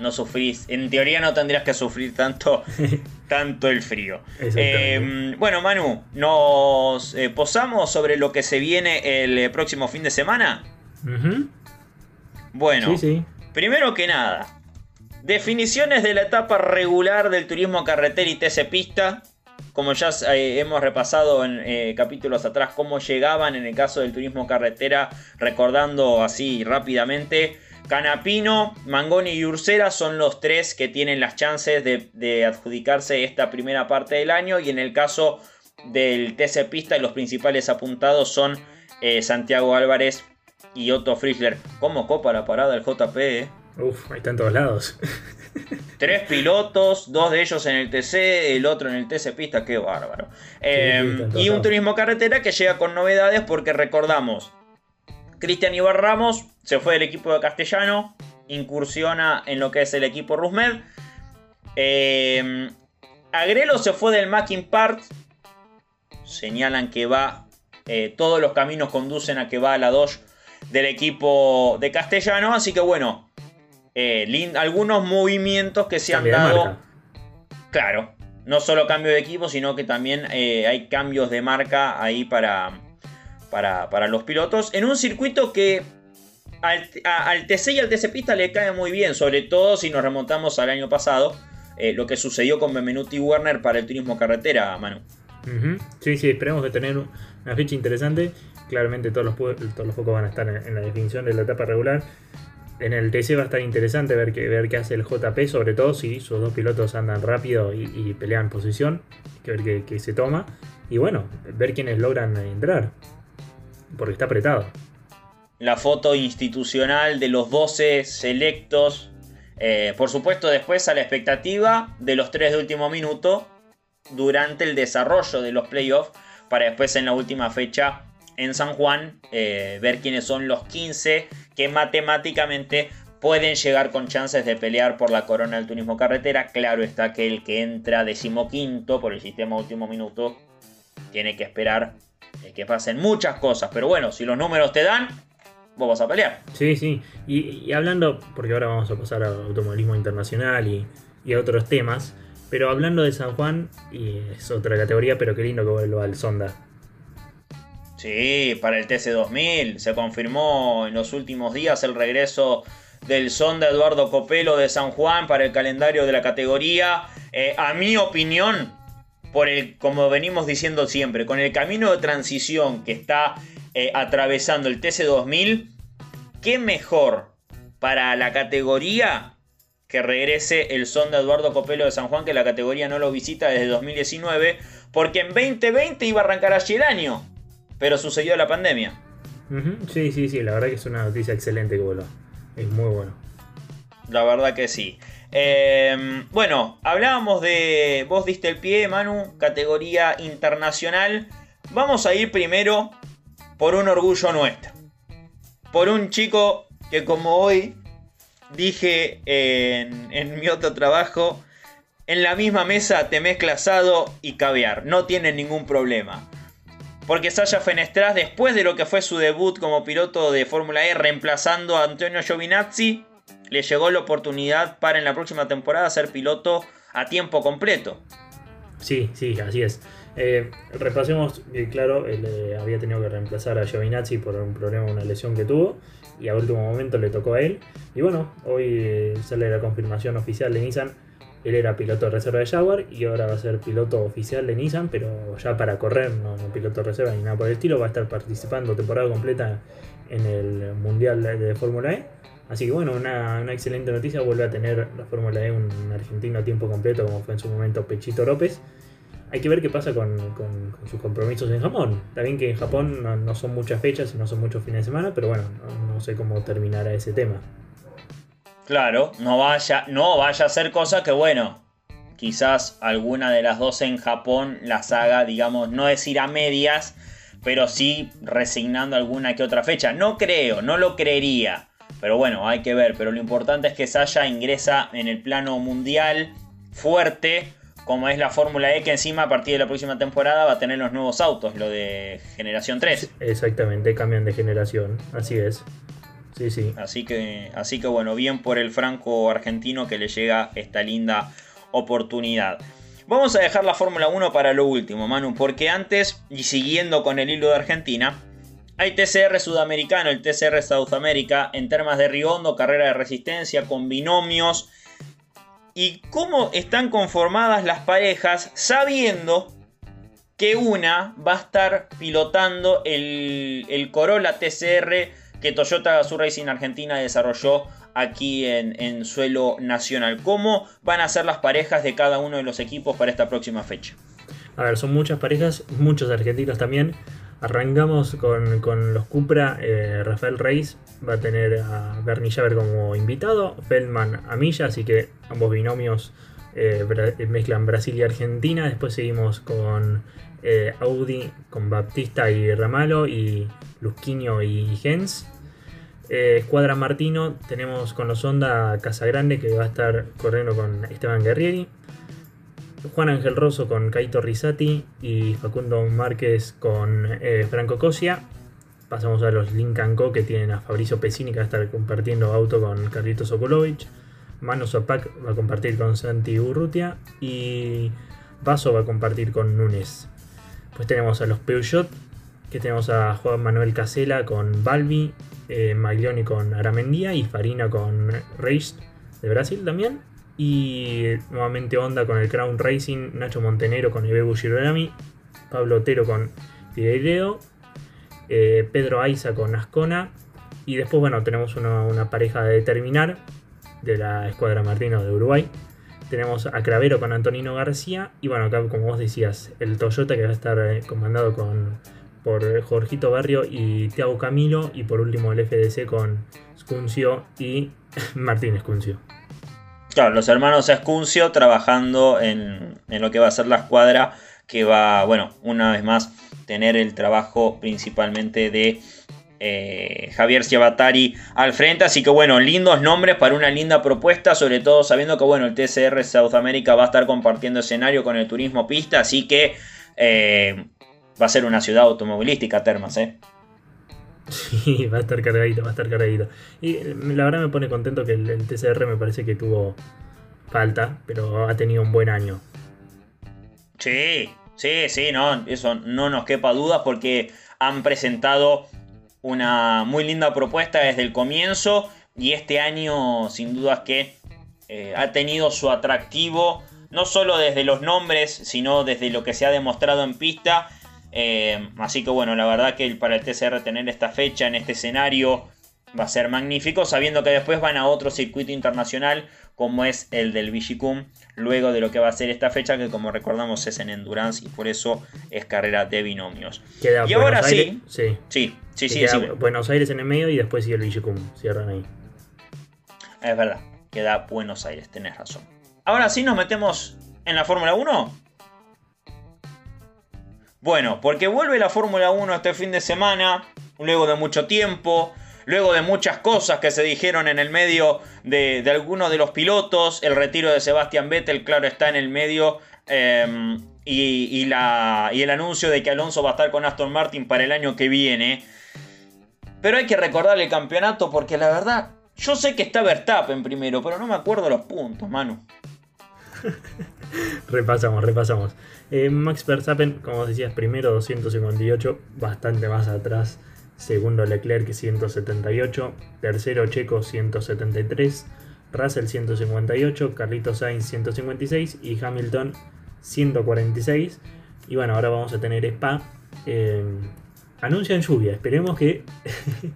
[0.00, 0.64] no sufrís.
[0.68, 2.64] En teoría no tendrías que sufrir tanto,
[3.28, 4.20] tanto el frío.
[4.40, 10.10] Eh, bueno, Manu, ¿nos eh, posamos sobre lo que se viene el próximo fin de
[10.10, 10.64] semana?
[12.52, 12.94] Bueno,
[13.52, 14.60] primero que nada,
[15.22, 19.22] definiciones de la etapa regular del turismo carretera y TC Pista.
[19.72, 24.46] Como ya eh, hemos repasado en capítulos atrás cómo llegaban en el caso del turismo
[24.46, 27.58] carretera, recordando así rápidamente.
[27.88, 33.86] Canapino, Mangoni y Ursera son los tres que tienen las chances de, adjudicarse esta primera
[33.86, 34.58] parte del año.
[34.60, 35.40] Y en el caso
[35.86, 38.58] del TC Pista, los principales apuntados son
[39.00, 40.24] eh, Santiago Álvarez
[40.74, 41.58] y Otto Frischler.
[41.80, 43.16] ¿Cómo copa la parada del JP?
[43.16, 43.48] Eh?
[43.78, 44.98] Uf, ahí están todos lados.
[45.98, 49.78] Tres pilotos, dos de ellos en el TC, el otro en el TC Pista, qué
[49.78, 50.28] bárbaro.
[50.60, 54.52] Eh, y un turismo carretera que llega con novedades porque recordamos,
[55.42, 58.14] Cristian Ibar Ramos se fue del equipo de Castellano,
[58.46, 60.82] incursiona en lo que es el equipo Rusmed.
[61.74, 62.70] Eh,
[63.32, 65.00] Agrelo se fue del Macking Part.
[66.24, 67.48] Señalan que va.
[67.88, 70.20] Eh, todos los caminos conducen a que va a la 2
[70.70, 72.54] del equipo de Castellano.
[72.54, 73.28] Así que bueno.
[73.96, 76.78] Eh, algunos movimientos que se han dado.
[77.72, 78.14] Claro.
[78.44, 82.80] No solo cambio de equipo, sino que también hay cambios de marca ahí para,
[83.52, 85.82] para, los pilotos en un circuito que
[86.62, 86.88] al,
[87.46, 90.70] TC y al TC Pista le cae muy bien, sobre todo si nos remontamos al
[90.70, 91.36] año pasado,
[91.76, 95.00] eh, lo que sucedió con Benvenuti Werner para el turismo carretera, Manu.
[96.00, 98.32] Sí, sí, esperemos de tener una fecha interesante.
[98.68, 101.66] Claramente todos los, todos los focos van a estar en, la definición de la etapa
[101.66, 102.02] regular.
[102.78, 105.74] En el TC va a estar interesante ver qué, ver qué hace el JP, sobre
[105.74, 109.02] todo si sus dos pilotos andan rápido y, pelean posición,
[109.44, 110.46] que ver qué se toma.
[110.88, 111.24] Y bueno,
[111.58, 112.92] ver quiénes logran entrar
[113.96, 114.66] porque está apretado.
[115.58, 119.10] La foto institucional de los 12 selectos.
[119.58, 123.46] Eh, por supuesto, después a la expectativa de los tres de último minuto
[124.10, 126.10] durante el desarrollo de los playoffs.
[126.48, 128.02] Para después en la última fecha
[128.36, 134.44] en San Juan eh, ver quiénes son los 15 que matemáticamente pueden llegar con chances
[134.44, 136.48] de pelear por la corona del turismo carretera.
[136.48, 140.36] Claro está que el que entra decimoquinto por el sistema último minuto
[141.12, 141.94] tiene que esperar
[142.54, 143.70] que pasen muchas cosas.
[143.72, 145.08] Pero bueno, si los números te dan,
[145.76, 146.42] vos vas a pelear.
[146.52, 147.02] Sí, sí.
[147.26, 152.14] Y, hablando, porque ahora vamos a pasar al automovilismo internacional y, a otros temas.
[152.50, 156.14] Pero hablando de San Juan, y es otra categoría, pero qué lindo que vuelva al
[156.16, 156.54] Sonda.
[157.96, 162.64] Sí, para el TC2000 se confirmó en los últimos días el regreso
[163.06, 167.04] del Sonda Eduardo Copelo de San Juan para el calendario de la categoría.
[167.32, 168.72] Eh, a mi opinión,
[169.32, 173.34] por el, como venimos diciendo siempre, con el camino de transición que está
[173.74, 175.70] eh, atravesando el TC2000,
[176.40, 177.32] ¿qué mejor
[177.78, 179.34] para la categoría
[179.88, 183.12] que regrese el son de Eduardo Copelo de San Juan, que la categoría no lo
[183.12, 184.58] visita desde 2019,
[184.90, 187.22] porque en 2020 iba a arrancar allí el año,
[187.78, 188.98] pero sucedió la pandemia.
[189.92, 192.04] Sí, sí, sí, la verdad que es una noticia excelente que voló.
[192.56, 193.12] Es muy bueno.
[194.08, 194.98] La verdad que sí.
[195.32, 198.04] Em, bueno, hablábamos de.
[198.06, 201.26] Vos diste el pie, Manu, categoría internacional.
[201.70, 202.90] Vamos a ir primero
[203.56, 204.72] por un orgullo nuestro.
[205.72, 207.74] Por un chico que, como hoy
[208.54, 211.42] dije en, mi otro trabajo,
[212.06, 214.84] en la misma mesa te mezcla asado y caviar.
[214.84, 216.28] No tiene ningún problema.
[217.06, 220.92] Porque Sasha Fenestras, después de lo que fue su debut como piloto de Fórmula E,
[220.92, 223.06] reemplazando a Antonio Giovinazzi,
[223.52, 226.62] le llegó la oportunidad para en la próxima temporada ser piloto
[226.94, 228.00] a tiempo completo.
[228.78, 229.80] Sí, sí, así es.
[230.16, 235.04] Eh, repasemos, claro, él eh, había tenido que reemplazar a Giovinazzi por un problema, una
[235.04, 235.76] lesión que tuvo,
[236.18, 237.60] y a último momento le tocó a él.
[237.94, 240.92] Y bueno, hoy eh, sale la confirmación oficial de Nissan.
[241.44, 244.56] Él era piloto de reserva de Jaguar y ahora va a ser piloto oficial de
[244.56, 247.78] Nissan, pero ya para correr, no piloto de reserva ni nada por el estilo.
[247.78, 249.60] Va a estar participando temporada completa
[250.08, 252.06] en el Mundial de Fórmula E.
[252.52, 256.44] Así que bueno, una, excelente noticia, vuelve a tener la Fórmula E un, argentino a
[256.44, 258.60] tiempo completo como fue en su momento Pechito López.
[259.30, 260.18] Hay que ver qué pasa con,
[260.84, 262.02] sus compromisos en Japón.
[262.14, 265.12] También que en Japón no, son muchas fechas y no son muchos fines de semana,
[265.14, 265.44] pero bueno,
[265.88, 267.40] no, sé cómo terminará ese tema.
[268.66, 271.62] Claro, no vaya, no vaya a ser cosa que bueno,
[272.18, 276.96] quizás alguna de las dos en Japón las haga, digamos, no decir a medias,
[277.42, 279.94] pero sí resignando alguna que otra fecha.
[279.94, 281.70] No creo, no lo creería.
[282.02, 282.96] Pero bueno, hay que ver.
[282.98, 286.34] Pero lo importante es que Saya ingresa en el plano mundial
[286.72, 287.52] fuerte,
[287.84, 290.58] como es la Fórmula E, que encima a partir de la próxima temporada va a
[290.58, 293.08] tener los nuevos autos, lo de generación 3.
[293.20, 295.62] Exactamente, cambian de generación, así es.
[296.36, 296.74] Sí, sí.
[296.76, 301.32] Así que, así que bueno, bien por el franco argentino que le llega esta linda
[301.70, 302.58] oportunidad.
[303.06, 307.20] Vamos a dejar la Fórmula 1 para lo último, Manu, porque antes, y siguiendo con
[307.20, 308.18] el hilo de Argentina,
[308.82, 313.88] hay TCR sudamericano, el TCR South America, en temas de riondo, carrera de resistencia, con
[313.88, 314.70] binomios.
[315.74, 319.52] Y cómo están conformadas las parejas, sabiendo
[320.36, 326.96] que una va a estar pilotando el, el Corolla TCR que Toyota Gazoo Racing Argentina
[326.96, 327.64] desarrolló
[327.94, 330.20] aquí en, suelo nacional.
[330.22, 333.62] ¿Cómo van a ser las parejas de cada uno de los equipos para esta próxima
[333.62, 333.94] fecha?
[334.56, 336.94] A ver, son muchas parejas, muchos argentinos también.
[337.42, 339.58] Arrancamos con, los Cupra.
[339.60, 344.84] Eh, Rafael Reis va a tener a Bernie Javer como invitado, Feldman a Milla, así
[344.84, 346.12] que ambos binomios
[346.54, 346.86] eh,
[347.28, 348.66] mezclan Brasil y Argentina.
[348.66, 350.04] Después seguimos con
[350.44, 353.48] eh, Audi, con Baptista y Ramalo, y
[353.80, 355.26] Lusquinho y Gens.
[356.08, 361.66] Escuadra Martino tenemos con los Honda Casagrande que va a estar corriendo con Esteban Guerrieri.
[362.90, 368.20] Juan Ángel Rosso con Kaito Risati y Facundo Márquez con eh, Franco Cosia.
[368.88, 372.32] Pasamos a los Lincoln Co que tienen a Fabricio Pesini que va a estar compartiendo
[372.32, 373.86] auto con Carlitos Sokolovich.
[374.40, 377.92] Manu Sopac va a compartir con Santi Urrutia y
[378.44, 380.08] Vaso va a compartir con Nunes.
[380.76, 381.88] Pues tenemos a los Peugeot,
[382.50, 385.14] que tenemos a Juan Manuel Casela con Balbi,
[385.48, 388.74] eh, Maglioni con Aramendía y Farina con Race
[389.22, 390.00] de Brasil también.
[390.44, 394.90] Y nuevamente Honda con el Crown Racing, Nacho Montenero con Ibebu Girolami,
[395.52, 396.30] Pablo Otero con
[396.74, 397.38] Figueiredo,
[398.28, 400.10] eh, Pedro Aiza con Ascona.
[400.66, 403.18] Y después, bueno, tenemos una, pareja de terminar
[403.82, 405.48] de la Escuadra Martino de Uruguay.
[406.10, 408.10] Tenemos a Cravero con Antonino García.
[408.20, 411.78] Y bueno, acá, como vos decías, el Toyota que va a estar eh, comandado con
[412.24, 414.72] por Jorgito Barrio y Tiago Camilo.
[414.74, 416.24] Y por último el FDC con
[416.58, 417.70] Scuncio y
[418.16, 418.98] Martín Scuncio.
[419.94, 425.04] Claro, los hermanos Escuncio trabajando en, lo que va a ser la escuadra, que va,
[425.04, 426.10] bueno, una vez más,
[426.46, 428.80] tener el trabajo principalmente de
[429.38, 431.84] eh, Javier Ciabatari al frente.
[431.84, 435.54] Así que bueno, lindos nombres para una linda propuesta, sobre todo sabiendo que bueno, el
[435.54, 439.56] TCR South America va a estar compartiendo escenario con el turismo pista, así que
[439.96, 440.64] eh,
[441.20, 443.18] va a ser una ciudad automovilística, Termas, ¿eh?
[444.28, 446.28] Sí, va a estar cargadito, va a estar cargadito.
[446.60, 449.74] Y eh, la verdad me pone contento que el, TCR me parece que tuvo
[450.50, 452.40] falta, pero ha tenido un buen año.
[453.78, 458.68] Sí, sí, sí, no, eso no nos quepa duda porque han presentado
[459.22, 464.16] una muy linda propuesta desde el comienzo y este año sin duda que
[464.68, 469.46] eh, ha tenido su atractivo no solo desde los nombres, sino desde lo que se
[469.46, 470.68] ha demostrado en pista
[471.12, 474.72] eh, así que bueno, la verdad que para el TCR tener esta fecha en este
[474.72, 475.46] escenario
[475.98, 480.32] va a ser magnífico, sabiendo que después van a otro circuito internacional como es el
[480.32, 481.04] del Vigicum,
[481.36, 484.44] luego de lo que va a ser esta fecha que como recordamos es en Endurance
[484.44, 486.62] y por eso es carrera de binomios.
[487.06, 489.06] y ahora sí, sí, sí, sí, sí,
[489.38, 491.84] Buenos Aires en el medio y después sigue el Vigicum, cierran ahí.
[493.20, 495.42] Es verdad, queda Buenos Aires, tenés razón.
[495.84, 498.18] Ahora sí nos metemos en la Fórmula 1.
[500.62, 503.44] Bueno, porque vuelve la Fórmula 1 este fin de semana,
[503.80, 505.12] luego de mucho tiempo,
[505.44, 510.04] luego de muchas cosas que se dijeron en el medio de, algunos de los pilotos,
[510.04, 515.68] el retiro de Sebastian Vettel, claro, está en el medio, em, y, y el anuncio
[515.68, 518.44] de que Alonso va a estar con Aston Martin para el año que viene.
[519.60, 523.82] Pero hay que recordar el campeonato porque la verdad, yo sé que está Verstappen primero,
[523.82, 525.44] pero no me acuerdo los puntos, Manu.
[527.48, 528.54] repasamos, repasamos.
[528.94, 533.38] Eh, Max Verstappen, como decías, primero 258, bastante más atrás.
[533.78, 535.94] Segundo Leclerc 178.
[536.20, 538.26] Tercero Checo 173.
[538.70, 540.14] Russell 158.
[540.14, 541.78] Carlitos Sainz 156.
[541.80, 542.52] Y Hamilton
[543.00, 544.20] 146.
[544.68, 546.02] Y bueno, ahora vamos a tener Spa.
[546.44, 546.84] Eh,
[547.62, 548.32] anuncian lluvia.
[548.32, 549.04] Esperemos que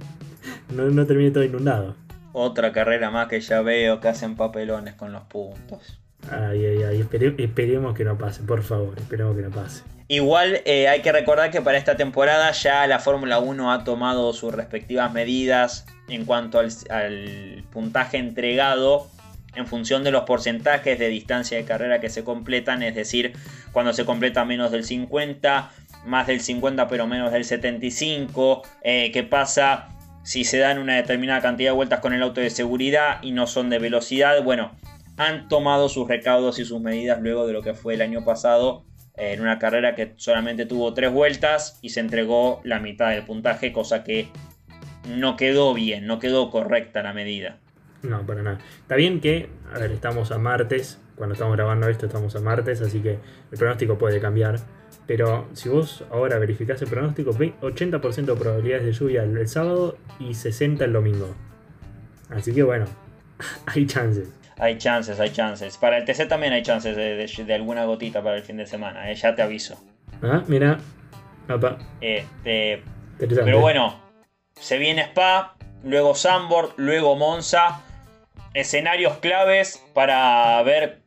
[0.74, 1.96] no, no termine todo inundado.
[2.34, 5.98] Otra carrera más que ya veo que hacen papelones con los puntos.
[6.30, 7.08] Ay, ay, ay,
[7.38, 9.82] esperemos que no pase, por favor, esperemos que no pase.
[10.08, 14.32] Igual eh, hay que recordar que para esta temporada ya la Fórmula 1 ha tomado
[14.32, 19.08] sus respectivas medidas en cuanto al, puntaje entregado
[19.56, 23.32] en función de los porcentajes de distancia de carrera que se completan, es decir,
[23.72, 25.70] cuando se completa menos del 50,
[26.04, 29.88] más del 50 pero menos del 75, eh, qué pasa
[30.22, 33.46] si se dan una determinada cantidad de vueltas con el auto de seguridad y no
[33.46, 34.72] son de velocidad, bueno,
[35.16, 38.84] han tomado sus recaudos y sus medidas luego de lo que fue el año pasado
[39.16, 43.72] en una carrera que solamente tuvo tres vueltas y se entregó la mitad del puntaje,
[43.72, 44.28] cosa que
[45.08, 47.58] no quedó bien, no quedó correcta la medida.
[48.02, 48.58] No, para nada.
[48.82, 52.82] Está bien que, a ver, estamos a martes, cuando estamos grabando esto estamos a martes,
[52.82, 53.18] así que
[53.50, 54.60] el pronóstico puede cambiar.
[55.06, 60.34] Pero si vos ahora verificás el pronóstico, 80% de probabilidades de lluvia el, sábado y
[60.34, 61.34] 60 el domingo.
[62.28, 62.86] Así que bueno,
[63.66, 64.28] hay chances.
[64.59, 65.76] Hay chances, hay chances.
[65.76, 69.14] Para el TC también hay chances de, alguna gotita para el fin de semana, eh,
[69.14, 69.82] ya te aviso.
[70.22, 70.78] Ah, mira.
[72.00, 72.82] Este,
[73.18, 74.00] pero bueno,
[74.54, 77.82] se viene Spa, luego Sambor, luego Monza.
[78.54, 81.02] Escenarios claves para ver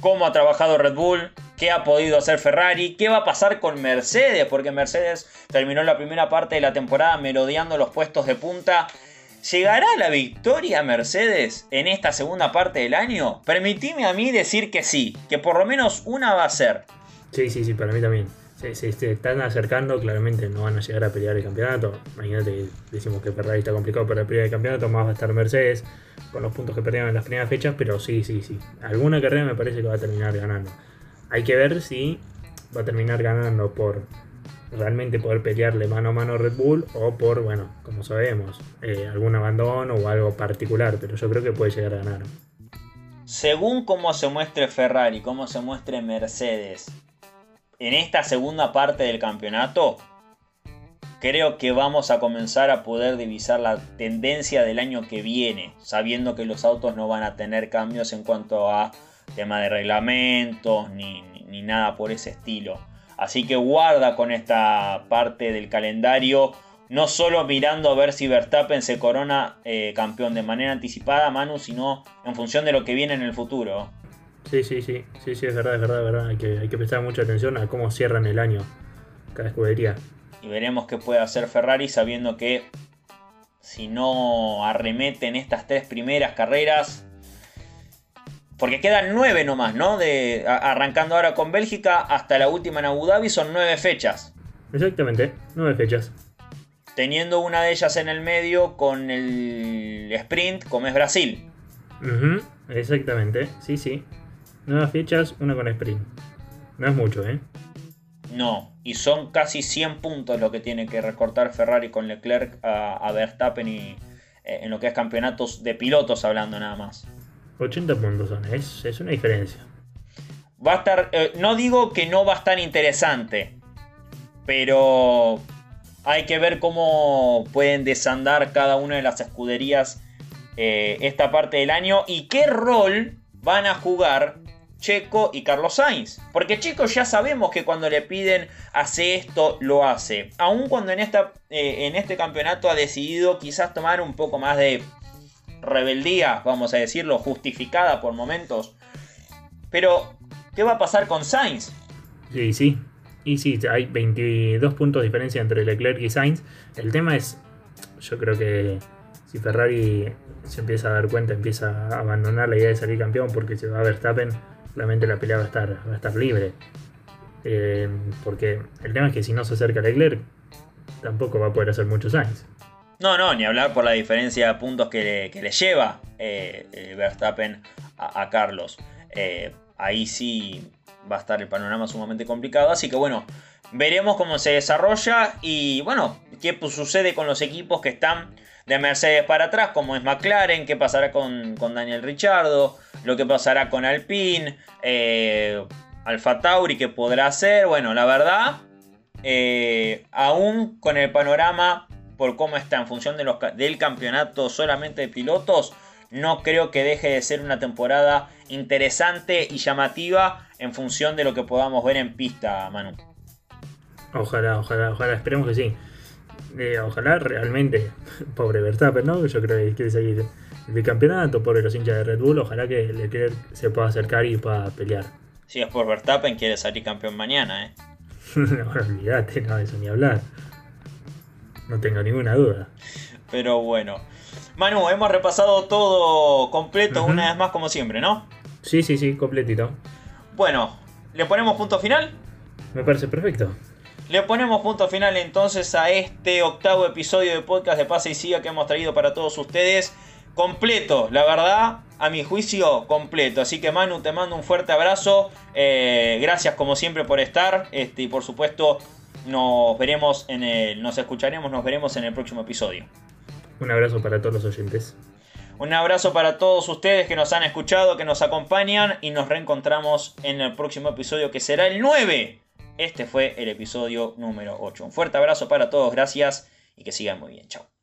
[0.00, 3.80] cómo ha trabajado Red Bull, qué ha podido hacer Ferrari, qué va a pasar con
[3.82, 8.88] Mercedes, porque Mercedes terminó la primera parte de la temporada merodeando los puestos de punta.
[9.50, 13.42] ¿Llegará la victoria Mercedes en esta segunda parte del año?
[13.44, 16.84] Permitime a mí decir que sí, que por lo menos una va a ser.
[17.32, 18.28] Sí, sí, sí, para mí también.
[18.54, 21.98] Se, están acercando, claramente no van a llegar a pelear el campeonato.
[22.14, 25.82] Imagínate decimos que Ferrari está complicado para pelear el campeonato, más va a estar Mercedes
[26.30, 28.60] con los puntos que perdieron en las primeras fechas, pero sí, sí, sí.
[28.80, 30.70] Alguna carrera me parece que va a terminar ganando.
[31.30, 32.20] Hay que ver si
[32.76, 34.02] va a terminar ganando por
[34.76, 39.34] realmente poder pelearle mano a mano Red Bull o por, bueno, como sabemos, eh, algún
[39.36, 42.22] abandono o algo particular, pero yo creo que puede llegar a ganar.
[43.24, 46.90] Según cómo se muestre Ferrari, cómo se muestre Mercedes
[47.82, 49.98] en esta segunda parte del campeonato,
[51.20, 56.36] creo que vamos a comenzar a poder divisar la tendencia del año que viene, sabiendo
[56.36, 58.92] que los autos no van a tener cambios en cuanto a
[59.34, 61.24] tema de reglamentos ni,
[61.64, 62.78] nada por ese estilo.
[63.22, 66.52] Así que guarda con esta parte del calendario,
[66.88, 71.60] no solo mirando a ver si Verstappen se corona eh, campeón de manera anticipada, Manu,
[71.60, 73.90] sino en función de lo que viene en el futuro.
[74.50, 76.28] Sí, sí, sí, sí, sí, es verdad, es verdad, es verdad.
[76.30, 78.62] Hay que, hay que prestar mucha atención a cómo cierran el año
[79.34, 79.94] cada escudería.
[80.42, 82.64] Y veremos qué puede hacer Ferrari sabiendo que
[83.60, 87.06] si no arremeten estas tres primeras carreras,
[88.58, 89.98] porque quedan nueve nomás, ¿no?
[89.98, 94.34] De, arrancando ahora con Bélgica hasta la última en Abu Dhabi son nueve fechas.
[94.72, 96.12] Exactamente, nueve fechas.
[96.94, 101.48] Teniendo una de ellas en el medio con el sprint, como es Brasil.
[102.68, 104.04] exactamente, sí, sí.
[104.66, 106.00] Nueve fechas, una con sprint.
[106.78, 107.40] No es mucho, ¿eh?
[108.32, 113.10] No, y son casi 100 puntos lo que tiene que recortar Ferrari con Leclerc a,
[113.12, 113.96] Verstappen y
[114.44, 117.06] eh, en lo que es campeonatos de pilotos hablando nada más.
[117.58, 119.60] 80 puntos son, es, una diferencia.
[120.64, 123.58] Va a estar, eh, no digo que no va a estar interesante,
[124.46, 125.40] pero
[126.04, 130.02] hay que ver cómo pueden desandar cada una de las escuderías
[130.56, 134.36] eh, esta parte del año y qué rol van a jugar
[134.82, 136.20] Checo y Carlos Sainz.
[136.32, 140.30] Porque Checo ya sabemos que cuando le piden hace esto, lo hace.
[140.38, 144.58] Aun cuando en, esta, eh, en este campeonato ha decidido quizás tomar un poco más
[144.58, 144.82] de
[145.62, 148.74] rebeldía, vamos a decirlo, justificada por momentos.
[149.70, 150.14] Pero,
[150.54, 151.72] ¿qué va a pasar con Sainz?
[152.32, 152.78] Sí, sí.
[153.24, 156.42] Y sí, hay 22 puntos de diferencia entre Leclerc y Sainz.
[156.76, 157.38] El tema es,
[158.00, 158.78] yo creo que
[159.26, 160.12] si Ferrari
[160.44, 163.68] se empieza a dar cuenta, empieza a abandonar la idea de salir campeón porque se
[163.68, 164.30] va a Verstappen,
[164.74, 166.52] realmente la pelea va a estar, va a estar libre.
[167.44, 167.88] Eh,
[168.24, 170.20] porque el tema es que si no se acerca Leclerc,
[171.02, 172.44] tampoco va a poder hacer muchos Sainz.
[173.02, 177.60] No, no, ni hablar por la diferencia de puntos que le, lleva eh, eh, Verstappen
[177.98, 178.78] a, Carlos.
[179.10, 180.70] Eh, ahí sí
[181.10, 182.70] va a estar el panorama sumamente complicado.
[182.70, 183.24] Así que bueno,
[183.72, 188.36] veremos cómo se desarrolla y bueno, qué sucede con los equipos que están
[188.66, 193.68] de Mercedes para atrás, como es McLaren, qué pasará con, Daniel Richardo, lo que pasará
[193.68, 194.58] con Alpine,
[196.04, 197.66] Alfa Tauri, qué podrá hacer.
[197.66, 198.58] Bueno, la verdad,
[200.12, 205.08] aún con el panorama por cómo está en función de los, del campeonato solamente de
[205.08, 205.72] pilotos,
[206.10, 211.34] no creo que deje de ser una temporada interesante y llamativa en función de lo
[211.34, 212.96] que podamos ver en pista, Manu.
[214.12, 215.76] Ojalá, ojalá, ojalá, esperemos que sí.
[216.58, 217.90] Eh, ojalá realmente,
[218.34, 219.24] pobre Verstappen, ¿no?
[219.26, 220.26] Yo creo que quiere seguir
[220.72, 224.36] el campeonato, pobre los hinchas de Red Bull, ojalá que Leclerc se pueda acercar y
[224.36, 225.04] pueda pelear.
[225.46, 227.72] Si es por Verstappen, quiere salir campeón mañana, ¿eh?
[228.36, 230.20] no, olvídate, no, eso ni hablar.
[231.68, 232.68] No tengo ninguna duda.
[233.30, 233.96] Pero bueno.
[234.56, 238.26] Manu, hemos repasado todo completo una vez más como siempre, ¿no?
[238.62, 239.70] Sí, sí, sí, completito.
[240.36, 240.76] Bueno,
[241.14, 242.12] ¿le ponemos punto final?
[242.74, 243.50] Me parece perfecto.
[244.08, 248.42] Le ponemos punto final entonces a este octavo episodio de podcast de Pase y Siga
[248.42, 249.94] que hemos traído para todos ustedes.
[250.34, 253.40] Completo, la verdad, a mi juicio, completo.
[253.40, 255.30] Así que Manu, te mando un fuerte abrazo.
[255.54, 257.68] Eh, gracias como siempre por estar.
[257.72, 258.78] Este, y por supuesto,
[259.26, 260.82] nos veremos en el.
[260.82, 262.86] Nos escucharemos, nos veremos en el próximo episodio.
[263.60, 264.96] Un abrazo para todos los oyentes.
[265.58, 270.16] Un abrazo para todos ustedes que nos han escuchado, que nos acompañan y nos reencontramos
[270.22, 272.40] en el próximo episodio que será el 9.
[272.78, 274.84] Este fue el episodio número 8.
[274.84, 277.46] Un fuerte abrazo para todos, gracias y que sigan muy bien.
[277.48, 277.81] Chao.